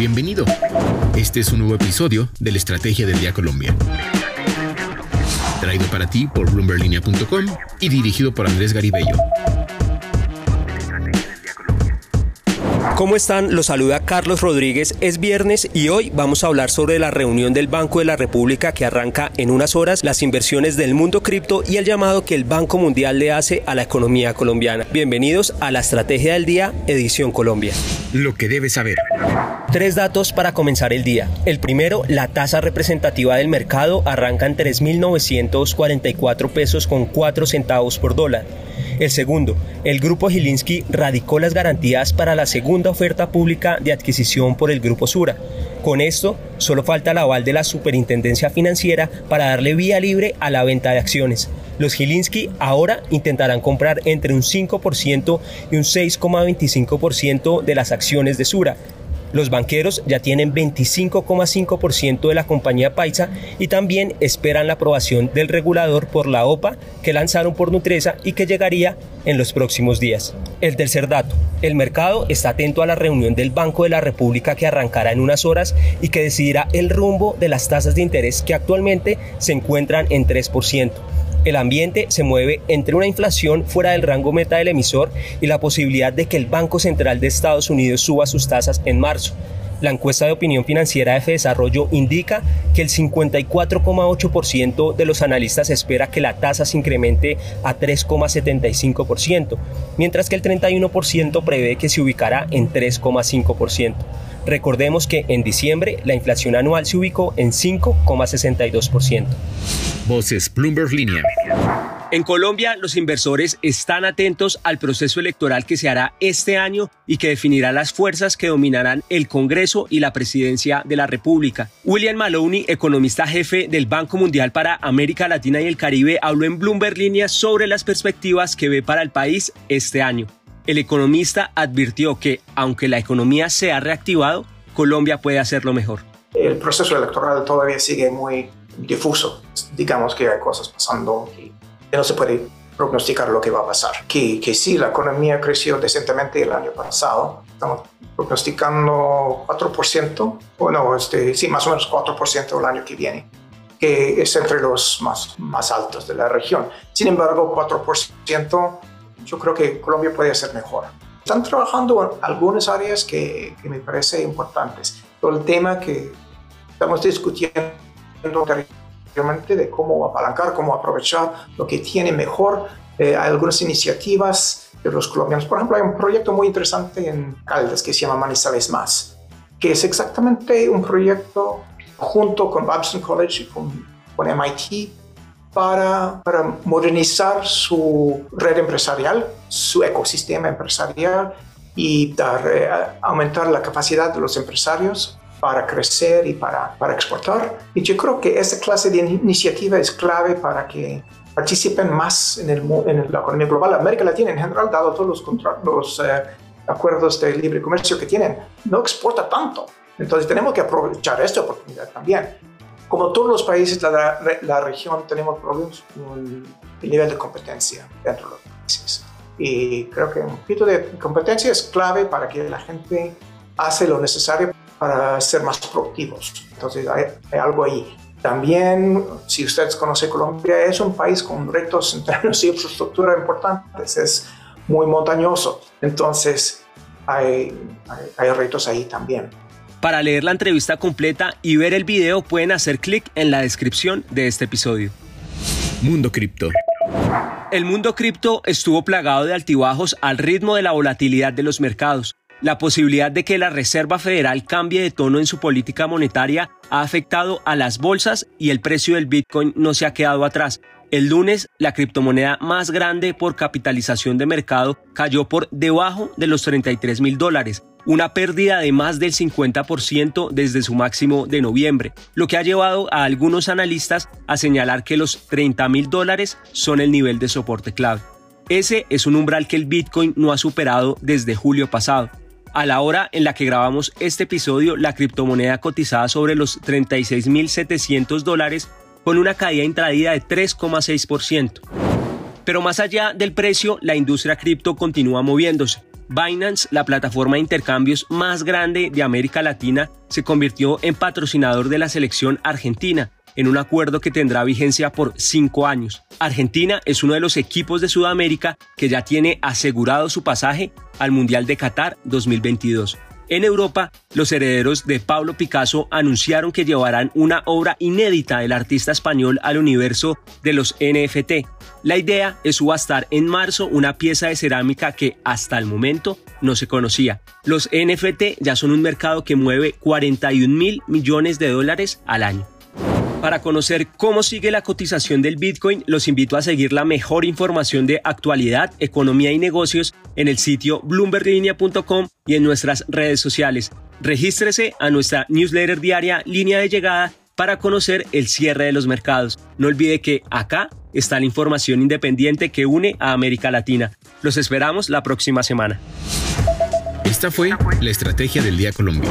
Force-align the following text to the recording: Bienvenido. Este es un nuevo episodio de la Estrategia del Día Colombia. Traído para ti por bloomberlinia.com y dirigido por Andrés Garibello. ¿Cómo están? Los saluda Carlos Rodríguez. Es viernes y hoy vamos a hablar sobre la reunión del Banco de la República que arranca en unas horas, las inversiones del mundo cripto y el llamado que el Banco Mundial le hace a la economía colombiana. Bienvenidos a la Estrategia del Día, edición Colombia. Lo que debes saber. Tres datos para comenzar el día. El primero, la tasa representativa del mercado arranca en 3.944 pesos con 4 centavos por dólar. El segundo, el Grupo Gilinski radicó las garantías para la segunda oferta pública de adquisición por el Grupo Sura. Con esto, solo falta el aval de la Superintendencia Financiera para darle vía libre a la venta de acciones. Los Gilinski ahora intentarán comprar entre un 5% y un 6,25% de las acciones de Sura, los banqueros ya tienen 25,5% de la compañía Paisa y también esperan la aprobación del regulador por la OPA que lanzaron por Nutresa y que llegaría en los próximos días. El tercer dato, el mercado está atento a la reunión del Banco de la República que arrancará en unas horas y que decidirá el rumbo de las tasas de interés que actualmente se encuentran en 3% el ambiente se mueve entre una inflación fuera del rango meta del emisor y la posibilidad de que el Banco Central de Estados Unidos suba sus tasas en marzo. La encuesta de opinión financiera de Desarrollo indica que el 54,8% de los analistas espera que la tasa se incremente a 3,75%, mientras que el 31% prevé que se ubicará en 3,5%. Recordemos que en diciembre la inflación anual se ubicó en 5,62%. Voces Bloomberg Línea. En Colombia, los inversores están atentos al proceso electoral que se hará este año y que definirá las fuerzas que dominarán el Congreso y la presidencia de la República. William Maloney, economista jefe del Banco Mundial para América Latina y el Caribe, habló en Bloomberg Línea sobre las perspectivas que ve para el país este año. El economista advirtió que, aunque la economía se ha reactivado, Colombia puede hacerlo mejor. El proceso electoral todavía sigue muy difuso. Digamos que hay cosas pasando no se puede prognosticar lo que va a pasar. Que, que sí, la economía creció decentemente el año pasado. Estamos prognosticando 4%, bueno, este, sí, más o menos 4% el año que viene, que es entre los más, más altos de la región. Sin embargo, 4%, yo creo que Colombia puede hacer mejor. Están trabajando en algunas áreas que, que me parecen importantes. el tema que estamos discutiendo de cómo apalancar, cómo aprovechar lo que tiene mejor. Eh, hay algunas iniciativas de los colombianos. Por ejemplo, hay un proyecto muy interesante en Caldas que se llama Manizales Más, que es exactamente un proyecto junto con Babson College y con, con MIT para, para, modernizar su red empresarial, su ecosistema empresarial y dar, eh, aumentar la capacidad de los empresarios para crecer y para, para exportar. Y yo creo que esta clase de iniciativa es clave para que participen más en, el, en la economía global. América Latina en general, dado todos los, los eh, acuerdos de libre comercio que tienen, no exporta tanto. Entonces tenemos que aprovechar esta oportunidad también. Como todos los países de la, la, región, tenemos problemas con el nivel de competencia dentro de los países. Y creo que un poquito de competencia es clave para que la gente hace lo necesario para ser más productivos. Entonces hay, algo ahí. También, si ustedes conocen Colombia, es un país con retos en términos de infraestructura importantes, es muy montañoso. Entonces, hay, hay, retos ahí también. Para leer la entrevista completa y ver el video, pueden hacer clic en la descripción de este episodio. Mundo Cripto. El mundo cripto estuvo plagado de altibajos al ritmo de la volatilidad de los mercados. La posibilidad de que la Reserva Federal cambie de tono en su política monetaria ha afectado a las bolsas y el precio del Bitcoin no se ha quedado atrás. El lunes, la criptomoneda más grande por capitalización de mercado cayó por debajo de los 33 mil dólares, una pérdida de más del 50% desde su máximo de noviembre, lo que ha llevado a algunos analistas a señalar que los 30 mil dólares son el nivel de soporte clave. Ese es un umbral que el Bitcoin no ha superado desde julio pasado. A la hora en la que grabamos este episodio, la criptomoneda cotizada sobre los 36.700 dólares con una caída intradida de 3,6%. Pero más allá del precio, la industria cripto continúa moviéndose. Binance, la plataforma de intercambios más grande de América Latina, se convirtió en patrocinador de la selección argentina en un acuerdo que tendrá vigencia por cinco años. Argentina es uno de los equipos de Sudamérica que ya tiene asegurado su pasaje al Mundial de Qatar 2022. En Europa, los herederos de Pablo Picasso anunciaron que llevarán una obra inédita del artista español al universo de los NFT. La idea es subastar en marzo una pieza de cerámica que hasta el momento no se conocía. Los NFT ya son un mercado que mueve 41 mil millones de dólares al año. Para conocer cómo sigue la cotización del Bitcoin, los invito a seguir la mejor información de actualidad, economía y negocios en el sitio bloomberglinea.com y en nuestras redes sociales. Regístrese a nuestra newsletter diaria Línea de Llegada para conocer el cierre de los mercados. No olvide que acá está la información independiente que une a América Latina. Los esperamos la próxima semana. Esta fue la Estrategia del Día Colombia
Bienvenido. 0.00 0.46
Este 1.14 1.40
es 1.40 1.52
un 1.52 1.58
nuevo 1.58 1.74
episodio 1.74 2.30
de 2.40 2.52
la 2.52 2.56
Estrategia 2.56 3.06
del 3.06 3.20
Día 3.20 3.34
Colombia. 3.34 3.76
Traído 5.60 5.84
para 5.88 6.08
ti 6.08 6.26
por 6.26 6.50
bloomberlinia.com 6.50 7.44
y 7.80 7.88
dirigido 7.90 8.32
por 8.34 8.46
Andrés 8.46 8.72
Garibello. 8.72 9.14
¿Cómo 12.96 13.14
están? 13.14 13.54
Los 13.54 13.66
saluda 13.66 14.00
Carlos 14.06 14.40
Rodríguez. 14.40 14.94
Es 15.02 15.20
viernes 15.20 15.68
y 15.74 15.90
hoy 15.90 16.10
vamos 16.14 16.44
a 16.44 16.46
hablar 16.46 16.70
sobre 16.70 16.98
la 16.98 17.10
reunión 17.10 17.52
del 17.52 17.68
Banco 17.68 17.98
de 17.98 18.06
la 18.06 18.16
República 18.16 18.72
que 18.72 18.86
arranca 18.86 19.30
en 19.36 19.50
unas 19.50 19.76
horas, 19.76 20.02
las 20.02 20.22
inversiones 20.22 20.78
del 20.78 20.94
mundo 20.94 21.22
cripto 21.22 21.62
y 21.66 21.76
el 21.76 21.84
llamado 21.84 22.24
que 22.24 22.34
el 22.34 22.44
Banco 22.44 22.78
Mundial 22.78 23.18
le 23.18 23.32
hace 23.32 23.62
a 23.66 23.74
la 23.74 23.82
economía 23.82 24.32
colombiana. 24.32 24.86
Bienvenidos 24.92 25.54
a 25.60 25.70
la 25.70 25.80
Estrategia 25.80 26.32
del 26.32 26.46
Día, 26.46 26.72
edición 26.86 27.32
Colombia. 27.32 27.74
Lo 28.14 28.34
que 28.34 28.48
debes 28.48 28.72
saber. 28.72 28.96
Tres 29.72 29.94
datos 29.94 30.32
para 30.32 30.52
comenzar 30.52 30.92
el 30.92 31.04
día. 31.04 31.28
El 31.46 31.60
primero, 31.60 32.02
la 32.08 32.26
tasa 32.26 32.60
representativa 32.60 33.36
del 33.36 33.46
mercado 33.46 34.02
arranca 34.04 34.46
en 34.46 34.56
3.944 34.56 36.50
pesos 36.50 36.88
con 36.88 37.06
4 37.06 37.46
centavos 37.46 38.00
por 38.00 38.16
dólar. 38.16 38.44
El 38.98 39.12
segundo, 39.12 39.56
el 39.84 40.00
Grupo 40.00 40.28
Gilinski 40.28 40.84
radicó 40.88 41.38
las 41.38 41.54
garantías 41.54 42.12
para 42.12 42.34
la 42.34 42.46
segunda 42.46 42.90
oferta 42.90 43.28
pública 43.30 43.78
de 43.80 43.92
adquisición 43.92 44.56
por 44.56 44.72
el 44.72 44.80
Grupo 44.80 45.06
Sura. 45.06 45.36
Con 45.84 46.00
esto, 46.00 46.36
solo 46.58 46.82
falta 46.82 47.12
el 47.12 47.18
aval 47.18 47.44
de 47.44 47.52
la 47.52 47.62
Superintendencia 47.62 48.50
Financiera 48.50 49.08
para 49.28 49.50
darle 49.50 49.76
vía 49.76 50.00
libre 50.00 50.34
a 50.40 50.50
la 50.50 50.64
venta 50.64 50.90
de 50.90 50.98
acciones. 50.98 51.48
Los 51.78 51.94
Gilinski 51.94 52.50
ahora 52.58 53.04
intentarán 53.10 53.60
comprar 53.60 54.00
entre 54.04 54.34
un 54.34 54.42
5% 54.42 55.40
y 55.70 55.76
un 55.76 55.82
6,25% 55.84 57.62
de 57.62 57.74
las 57.76 57.92
acciones 57.92 58.36
de 58.36 58.44
Sura, 58.44 58.76
los 59.32 59.50
banqueros 59.50 60.02
ya 60.06 60.20
tienen 60.20 60.54
25,5% 60.54 62.28
de 62.28 62.34
la 62.34 62.46
compañía 62.46 62.94
Paisa 62.94 63.30
y 63.58 63.68
también 63.68 64.14
esperan 64.20 64.66
la 64.66 64.74
aprobación 64.74 65.30
del 65.32 65.48
regulador 65.48 66.06
por 66.06 66.26
la 66.26 66.44
OPA 66.44 66.76
que 67.02 67.12
lanzaron 67.12 67.54
por 67.54 67.72
Nutresa 67.72 68.16
y 68.24 68.32
que 68.32 68.46
llegaría 68.46 68.96
en 69.24 69.38
los 69.38 69.52
próximos 69.52 70.00
días. 70.00 70.34
El 70.60 70.76
tercer 70.76 71.08
dato, 71.08 71.34
el 71.62 71.74
mercado 71.74 72.26
está 72.28 72.50
atento 72.50 72.82
a 72.82 72.86
la 72.86 72.94
reunión 72.94 73.34
del 73.34 73.50
Banco 73.50 73.84
de 73.84 73.90
la 73.90 74.00
República 74.00 74.54
que 74.54 74.66
arrancará 74.66 75.12
en 75.12 75.20
unas 75.20 75.44
horas 75.44 75.74
y 76.00 76.08
que 76.08 76.22
decidirá 76.22 76.68
el 76.72 76.90
rumbo 76.90 77.36
de 77.38 77.48
las 77.48 77.68
tasas 77.68 77.94
de 77.94 78.02
interés 78.02 78.42
que 78.42 78.54
actualmente 78.54 79.18
se 79.38 79.52
encuentran 79.52 80.06
en 80.10 80.26
3% 80.26 80.92
el 81.44 81.56
ambiente 81.56 82.06
se 82.08 82.22
mueve 82.22 82.60
entre 82.68 82.94
una 82.94 83.06
inflación 83.06 83.64
fuera 83.64 83.92
del 83.92 84.02
rango 84.02 84.32
meta 84.32 84.56
del 84.56 84.68
emisor 84.68 85.10
y 85.40 85.46
la 85.46 85.60
posibilidad 85.60 86.12
de 86.12 86.26
que 86.26 86.36
el 86.36 86.46
Banco 86.46 86.78
Central 86.78 87.20
de 87.20 87.28
Estados 87.28 87.70
Unidos 87.70 88.02
suba 88.02 88.26
sus 88.26 88.48
tasas 88.48 88.82
en 88.84 89.00
marzo. 89.00 89.34
La 89.80 89.90
encuesta 89.90 90.26
de 90.26 90.32
opinión 90.32 90.64
financiera 90.64 91.18
de 91.18 91.32
Desarrollo 91.32 91.88
indica 91.90 92.42
que 92.74 92.82
el 92.82 92.88
54,8% 92.88 94.94
de 94.94 95.04
los 95.04 95.22
analistas 95.22 95.70
espera 95.70 96.10
que 96.10 96.20
la 96.20 96.36
tasa 96.36 96.64
se 96.64 96.76
incremente 96.76 97.38
a 97.62 97.78
3,75%, 97.78 99.56
mientras 99.96 100.28
que 100.28 100.36
el 100.36 100.42
31% 100.42 101.44
prevé 101.44 101.76
que 101.76 101.88
se 101.88 102.00
ubicará 102.00 102.46
en 102.50 102.70
3,5%. 102.70 103.94
Recordemos 104.46 105.06
que 105.06 105.24
en 105.28 105.42
diciembre 105.42 105.98
la 106.04 106.14
inflación 106.14 106.56
anual 106.56 106.86
se 106.86 106.96
ubicó 106.96 107.34
en 107.36 107.50
5,62%. 107.50 109.26
Voces 110.06 110.52
Bloomberg 110.52 110.92
Línea. 110.92 111.22
En 112.12 112.24
Colombia, 112.24 112.74
los 112.76 112.96
inversores 112.96 113.56
están 113.62 114.04
atentos 114.04 114.58
al 114.64 114.78
proceso 114.78 115.20
electoral 115.20 115.64
que 115.64 115.76
se 115.76 115.88
hará 115.88 116.14
este 116.18 116.58
año 116.58 116.90
y 117.06 117.18
que 117.18 117.28
definirá 117.28 117.70
las 117.70 117.92
fuerzas 117.92 118.36
que 118.36 118.48
dominarán 118.48 119.04
el 119.10 119.28
Congreso 119.28 119.86
y 119.88 120.00
la 120.00 120.12
presidencia 120.12 120.82
de 120.84 120.96
la 120.96 121.06
República. 121.06 121.70
William 121.84 122.16
Maloney, 122.16 122.64
economista 122.66 123.28
jefe 123.28 123.68
del 123.68 123.86
Banco 123.86 124.16
Mundial 124.16 124.50
para 124.50 124.74
América 124.82 125.28
Latina 125.28 125.60
y 125.60 125.68
el 125.68 125.76
Caribe, 125.76 126.18
habló 126.20 126.46
en 126.46 126.58
Bloomberg 126.58 126.98
Línea 126.98 127.28
sobre 127.28 127.68
las 127.68 127.84
perspectivas 127.84 128.56
que 128.56 128.68
ve 128.68 128.82
para 128.82 129.02
el 129.02 129.10
país 129.10 129.52
este 129.68 130.02
año. 130.02 130.26
El 130.66 130.78
economista 130.78 131.52
advirtió 131.54 132.18
que, 132.18 132.40
aunque 132.56 132.88
la 132.88 132.98
economía 132.98 133.50
se 133.50 133.70
ha 133.70 133.78
reactivado, 133.78 134.46
Colombia 134.74 135.18
puede 135.18 135.38
hacerlo 135.38 135.72
mejor. 135.72 136.00
El 136.34 136.56
proceso 136.56 136.96
electoral 136.96 137.44
todavía 137.44 137.78
sigue 137.78 138.10
muy 138.10 138.50
difuso. 138.78 139.44
Digamos 139.76 140.16
que 140.16 140.28
hay 140.28 140.40
cosas 140.40 140.70
pasando 140.70 141.30
no 141.96 142.04
se 142.04 142.14
puede 142.14 142.48
prognosticar 142.76 143.28
lo 143.28 143.40
que 143.40 143.50
va 143.50 143.60
a 143.60 143.66
pasar. 143.66 144.06
Que, 144.06 144.40
que 144.40 144.54
sí, 144.54 144.78
la 144.78 144.88
economía 144.88 145.40
creció 145.40 145.78
decentemente 145.78 146.42
el 146.42 146.52
año 146.52 146.70
pasado. 146.72 147.42
Estamos 147.52 147.82
prognosticando 148.16 149.44
4%, 149.46 150.38
bueno, 150.58 150.96
este, 150.96 151.34
sí, 151.34 151.48
más 151.48 151.66
o 151.66 151.70
menos 151.70 151.90
4% 151.90 152.58
el 152.58 152.64
año 152.64 152.84
que 152.84 152.96
viene, 152.96 153.28
que 153.78 154.22
es 154.22 154.34
entre 154.36 154.60
los 154.60 155.00
más, 155.02 155.38
más 155.38 155.70
altos 155.70 156.06
de 156.06 156.14
la 156.14 156.28
región. 156.28 156.68
Sin 156.92 157.08
embargo, 157.08 157.54
4%, 157.54 158.78
yo 159.24 159.38
creo 159.38 159.54
que 159.54 159.80
Colombia 159.80 160.12
puede 160.14 160.30
hacer 160.30 160.54
mejor. 160.54 160.84
Están 161.24 161.42
trabajando 161.42 162.02
en 162.02 162.18
algunas 162.22 162.68
áreas 162.68 163.04
que, 163.04 163.56
que 163.60 163.68
me 163.68 163.78
parecen 163.78 164.22
importantes. 164.22 165.02
el 165.22 165.44
tema 165.44 165.78
que 165.78 166.12
estamos 166.72 167.02
discutiendo 167.02 167.72
de 169.14 169.70
cómo 169.70 170.06
apalancar, 170.06 170.54
cómo 170.54 170.74
aprovechar 170.74 171.46
lo 171.56 171.66
que 171.66 171.78
tiene 171.78 172.12
mejor. 172.12 172.66
Eh, 172.98 173.16
hay 173.16 173.28
algunas 173.28 173.60
iniciativas 173.62 174.70
de 174.82 174.90
los 174.90 175.08
colombianos. 175.08 175.46
Por 175.46 175.58
ejemplo, 175.58 175.76
hay 175.76 175.82
un 175.82 175.96
proyecto 175.96 176.32
muy 176.32 176.46
interesante 176.46 177.08
en 177.08 177.36
Caldas 177.44 177.82
que 177.82 177.92
se 177.92 178.00
llama 178.00 178.16
Manizales 178.16 178.70
Más, 178.70 179.16
que 179.58 179.72
es 179.72 179.84
exactamente 179.84 180.68
un 180.68 180.82
proyecto 180.82 181.60
junto 181.96 182.50
con 182.50 182.66
Babson 182.66 183.00
College 183.00 183.42
y 183.42 183.46
con, 183.46 183.86
con 184.16 184.26
MIT 184.26 184.90
para, 185.52 186.22
para, 186.24 186.56
modernizar 186.64 187.46
su 187.46 188.26
red 188.32 188.58
empresarial, 188.58 189.26
su 189.48 189.82
ecosistema 189.82 190.48
empresarial 190.48 191.34
y 191.74 192.14
dar, 192.14 192.46
eh, 192.46 192.70
aumentar 193.02 193.48
la 193.48 193.60
capacidad 193.60 194.14
de 194.14 194.20
los 194.20 194.36
empresarios 194.36 195.19
para 195.40 195.66
crecer 195.66 196.26
y 196.26 196.34
para, 196.34 196.76
para 196.78 196.92
exportar. 196.92 197.58
Y 197.74 197.82
yo 197.82 197.96
creo 197.96 198.20
que 198.20 198.38
esta 198.38 198.60
clase 198.60 198.90
de 198.90 198.98
iniciativa 198.98 199.78
es 199.78 199.90
clave 199.90 200.34
para 200.34 200.68
que 200.68 201.02
participen 201.34 201.92
más 201.92 202.38
en, 202.38 202.50
el, 202.50 202.58
en 202.86 203.10
la 203.10 203.20
economía 203.20 203.46
global. 203.46 203.74
América 203.74 204.04
Latina 204.04 204.30
en 204.30 204.38
general, 204.38 204.70
dado 204.70 204.92
todos 204.92 205.24
los, 205.24 205.64
los 205.64 206.00
eh, 206.00 206.22
acuerdos 206.66 207.20
de 207.20 207.36
libre 207.36 207.62
comercio 207.62 207.98
que 207.98 208.06
tienen, 208.06 208.38
no 208.66 208.80
exporta 208.80 209.28
tanto. 209.28 209.66
Entonces 209.98 210.28
tenemos 210.28 210.52
que 210.52 210.60
aprovechar 210.60 211.20
esta 211.20 211.40
oportunidad 211.40 211.90
también. 211.90 212.36
Como 212.88 213.12
todos 213.12 213.28
los 213.28 213.42
países 213.42 213.80
de 213.80 213.90
la, 213.90 214.20
la, 214.42 214.60
región, 214.60 215.04
tenemos 215.06 215.38
problemas 215.38 215.84
con 215.94 216.44
el 216.82 216.90
nivel 216.90 217.08
de 217.08 217.16
competencia 217.16 217.88
dentro 218.02 218.26
de 218.26 218.32
los 218.32 218.40
países. 218.40 219.04
Y 219.38 219.84
creo 219.84 220.10
que 220.10 220.20
un 220.20 220.36
poquito 220.38 220.66
de 220.66 220.98
competencia 220.98 221.52
es 221.52 221.62
clave 221.62 222.04
para 222.04 222.28
que 222.28 222.48
la 222.48 222.58
gente 222.58 223.14
hace 223.60 223.86
lo 223.86 224.00
necesario 224.00 224.52
para 224.78 225.20
ser 225.20 225.42
más 225.42 225.58
productivos. 225.58 226.46
Entonces 226.52 226.86
hay, 226.88 227.38
algo 227.38 227.64
ahí. 227.64 227.96
También, 228.22 229.04
si 229.26 229.44
ustedes 229.44 229.76
conocen 229.76 230.10
Colombia, 230.10 230.64
es 230.64 230.80
un 230.80 230.94
país 230.94 231.22
con 231.22 231.52
retos 231.52 231.94
en 231.94 232.04
términos 232.04 232.40
de 232.40 232.48
infraestructura 232.48 233.16
importantes, 233.18 233.96
es 233.96 234.28
muy 234.68 234.86
montañoso. 234.86 235.62
Entonces, 235.80 236.64
hay, 237.06 237.58
hay, 238.16 238.30
retos 238.30 238.68
ahí 238.68 238.84
también. 238.84 239.30
Para 239.80 240.02
leer 240.02 240.24
la 240.24 240.32
entrevista 240.32 240.76
completa 240.76 241.34
y 241.40 241.56
ver 241.56 241.72
el 241.72 241.84
video, 241.84 242.20
pueden 242.20 242.52
hacer 242.52 242.78
clic 242.78 243.10
en 243.14 243.30
la 243.30 243.40
descripción 243.40 244.04
de 244.10 244.26
este 244.26 244.44
episodio. 244.44 244.90
Mundo 245.80 246.12
Cripto. 246.12 246.50
El 247.50 247.64
mundo 247.64 247.94
cripto 247.94 248.42
estuvo 248.44 248.84
plagado 248.84 249.24
de 249.24 249.34
altibajos 249.34 249.96
al 250.02 250.18
ritmo 250.18 250.54
de 250.56 250.62
la 250.62 250.72
volatilidad 250.72 251.32
de 251.32 251.42
los 251.42 251.60
mercados. 251.60 252.19
La 252.42 252.56
posibilidad 252.56 253.12
de 253.12 253.22
que 253.22 253.36
la 253.36 253.50
Reserva 253.50 253.98
Federal 253.98 254.44
cambie 254.44 254.80
de 254.80 254.90
tono 254.90 255.18
en 255.18 255.26
su 255.26 255.38
política 255.38 255.86
monetaria 255.86 256.50
ha 256.70 256.80
afectado 256.80 257.42
a 257.44 257.54
las 257.54 257.76
bolsas 257.76 258.28
y 258.38 258.48
el 258.48 258.60
precio 258.60 258.94
del 258.94 259.04
Bitcoin 259.04 259.52
no 259.56 259.74
se 259.74 259.84
ha 259.84 259.92
quedado 259.92 260.24
atrás. 260.24 260.62
El 260.90 261.08
lunes, 261.08 261.48
la 261.58 261.74
criptomoneda 261.74 262.38
más 262.40 262.70
grande 262.70 263.12
por 263.12 263.36
capitalización 263.36 264.16
de 264.16 264.24
mercado 264.24 264.78
cayó 264.94 265.28
por 265.28 265.48
debajo 265.50 266.10
de 266.16 266.26
los 266.28 266.42
33 266.42 267.02
mil 267.02 267.18
dólares, 267.18 267.62
una 267.84 268.14
pérdida 268.14 268.58
de 268.58 268.72
más 268.72 268.98
del 268.98 269.12
50% 269.12 270.30
desde 270.30 270.62
su 270.62 270.74
máximo 270.74 271.26
de 271.26 271.42
noviembre, 271.42 271.92
lo 272.14 272.26
que 272.26 272.38
ha 272.38 272.42
llevado 272.42 272.92
a 272.92 273.04
algunos 273.04 273.50
analistas 273.50 274.08
a 274.26 274.38
señalar 274.38 274.82
que 274.82 274.96
los 274.96 275.28
30 275.28 275.68
mil 275.68 275.90
dólares 275.90 276.38
son 276.52 276.80
el 276.80 276.90
nivel 276.90 277.18
de 277.18 277.28
soporte 277.28 277.74
clave. 277.74 278.00
Ese 278.48 278.86
es 278.88 279.06
un 279.06 279.14
umbral 279.14 279.46
que 279.46 279.56
el 279.56 279.66
Bitcoin 279.66 280.14
no 280.16 280.32
ha 280.32 280.38
superado 280.38 280.96
desde 281.02 281.36
julio 281.36 281.70
pasado. 281.70 282.10
A 282.52 282.66
la 282.66 282.80
hora 282.80 283.08
en 283.12 283.22
la 283.22 283.32
que 283.32 283.44
grabamos 283.44 283.92
este 284.00 284.24
episodio, 284.24 284.76
la 284.76 284.94
criptomoneda 284.94 285.58
cotizada 285.58 286.08
sobre 286.08 286.34
los 286.34 286.60
36.700 286.60 288.22
dólares 288.22 288.68
con 289.04 289.18
una 289.18 289.34
caída 289.34 289.62
intradida 289.62 290.10
de 290.12 290.22
3,6%. 290.22 291.60
Pero 292.44 292.60
más 292.60 292.80
allá 292.80 293.12
del 293.14 293.32
precio, 293.32 293.78
la 293.82 293.94
industria 293.94 294.34
cripto 294.34 294.74
continúa 294.74 295.22
moviéndose. 295.22 295.82
Binance, 296.08 296.66
la 296.72 296.84
plataforma 296.84 297.36
de 297.36 297.42
intercambios 297.42 298.04
más 298.10 298.42
grande 298.42 298.90
de 298.92 299.02
América 299.04 299.42
Latina, 299.42 299.88
se 300.08 300.24
convirtió 300.24 300.80
en 300.82 300.96
patrocinador 300.96 301.68
de 301.68 301.78
la 301.78 301.88
selección 301.88 302.40
argentina 302.42 303.12
en 303.36 303.48
un 303.48 303.56
acuerdo 303.56 304.00
que 304.00 304.10
tendrá 304.10 304.44
vigencia 304.44 304.92
por 304.92 305.14
cinco 305.16 305.66
años. 305.66 306.02
Argentina 306.18 306.80
es 306.84 307.02
uno 307.02 307.14
de 307.14 307.20
los 307.20 307.36
equipos 307.36 307.80
de 307.80 307.88
Sudamérica 307.88 308.56
que 308.76 308.88
ya 308.88 309.02
tiene 309.02 309.38
asegurado 309.42 310.08
su 310.08 310.22
pasaje 310.22 310.72
al 310.98 311.10
Mundial 311.10 311.46
de 311.46 311.56
Qatar 311.56 311.98
2022. 312.04 312.98
En 313.30 313.44
Europa, 313.44 313.92
los 314.12 314.32
herederos 314.32 314.86
de 314.86 314.98
Pablo 314.98 315.34
Picasso 315.34 315.86
anunciaron 315.92 316.50
que 316.50 316.64
llevarán 316.64 317.12
una 317.14 317.44
obra 317.46 317.76
inédita 317.78 318.40
del 318.40 318.50
artista 318.50 318.90
español 318.90 319.38
al 319.44 319.56
universo 319.56 320.18
de 320.42 320.52
los 320.52 320.74
NFT. 320.80 321.46
La 321.84 321.96
idea 321.96 322.38
es 322.42 322.56
subastar 322.56 323.06
en 323.12 323.28
marzo 323.28 323.68
una 323.68 323.98
pieza 323.98 324.26
de 324.26 324.34
cerámica 324.34 324.90
que 324.90 325.16
hasta 325.22 325.58
el 325.58 325.66
momento 325.66 326.18
no 326.40 326.56
se 326.56 326.66
conocía. 326.66 327.20
Los 327.44 327.70
NFT 327.72 328.40
ya 328.40 328.56
son 328.56 328.72
un 328.72 328.82
mercado 328.82 329.22
que 329.22 329.36
mueve 329.36 329.74
41 329.78 330.52
mil 330.52 330.82
millones 330.88 331.38
de 331.38 331.50
dólares 331.50 332.02
al 332.06 332.24
año. 332.24 332.48
Para 333.20 333.42
conocer 333.42 333.88
cómo 333.98 334.22
sigue 334.22 334.50
la 334.50 334.62
cotización 334.62 335.20
del 335.20 335.36
Bitcoin, 335.36 335.84
los 335.86 336.08
invito 336.08 336.38
a 336.38 336.42
seguir 336.42 336.72
la 336.72 336.86
mejor 336.86 337.26
información 337.26 337.86
de 337.86 338.00
actualidad, 338.02 338.72
economía 338.78 339.30
y 339.30 339.38
negocios 339.38 339.94
en 340.16 340.26
el 340.26 340.38
sitio 340.38 340.80
bloomberglinea.com 340.80 342.08
y 342.26 342.36
en 342.36 342.42
nuestras 342.42 342.84
redes 342.88 343.20
sociales. 343.20 343.72
Regístrese 344.00 344.72
a 344.80 344.88
nuestra 344.88 345.26
newsletter 345.28 345.80
diaria 345.80 346.22
Línea 346.24 346.58
de 346.60 346.70
Llegada 346.70 347.12
para 347.36 347.58
conocer 347.58 348.06
el 348.12 348.26
cierre 348.26 348.64
de 348.64 348.72
los 348.72 348.86
mercados. 348.86 349.38
No 349.58 349.68
olvide 349.68 350.00
que 350.00 350.22
acá 350.30 350.70
está 350.94 351.20
la 351.20 351.26
información 351.26 351.82
independiente 351.82 352.48
que 352.48 352.64
une 352.64 352.96
a 353.00 353.12
América 353.12 353.50
Latina. 353.50 353.92
Los 354.22 354.38
esperamos 354.38 354.88
la 354.88 355.02
próxima 355.02 355.42
semana. 355.42 355.78
Esta 357.04 357.30
fue 357.30 357.50
la 357.82 357.90
Estrategia 357.90 358.42
del 358.42 358.56
Día 358.56 358.72
Colombia 358.72 359.10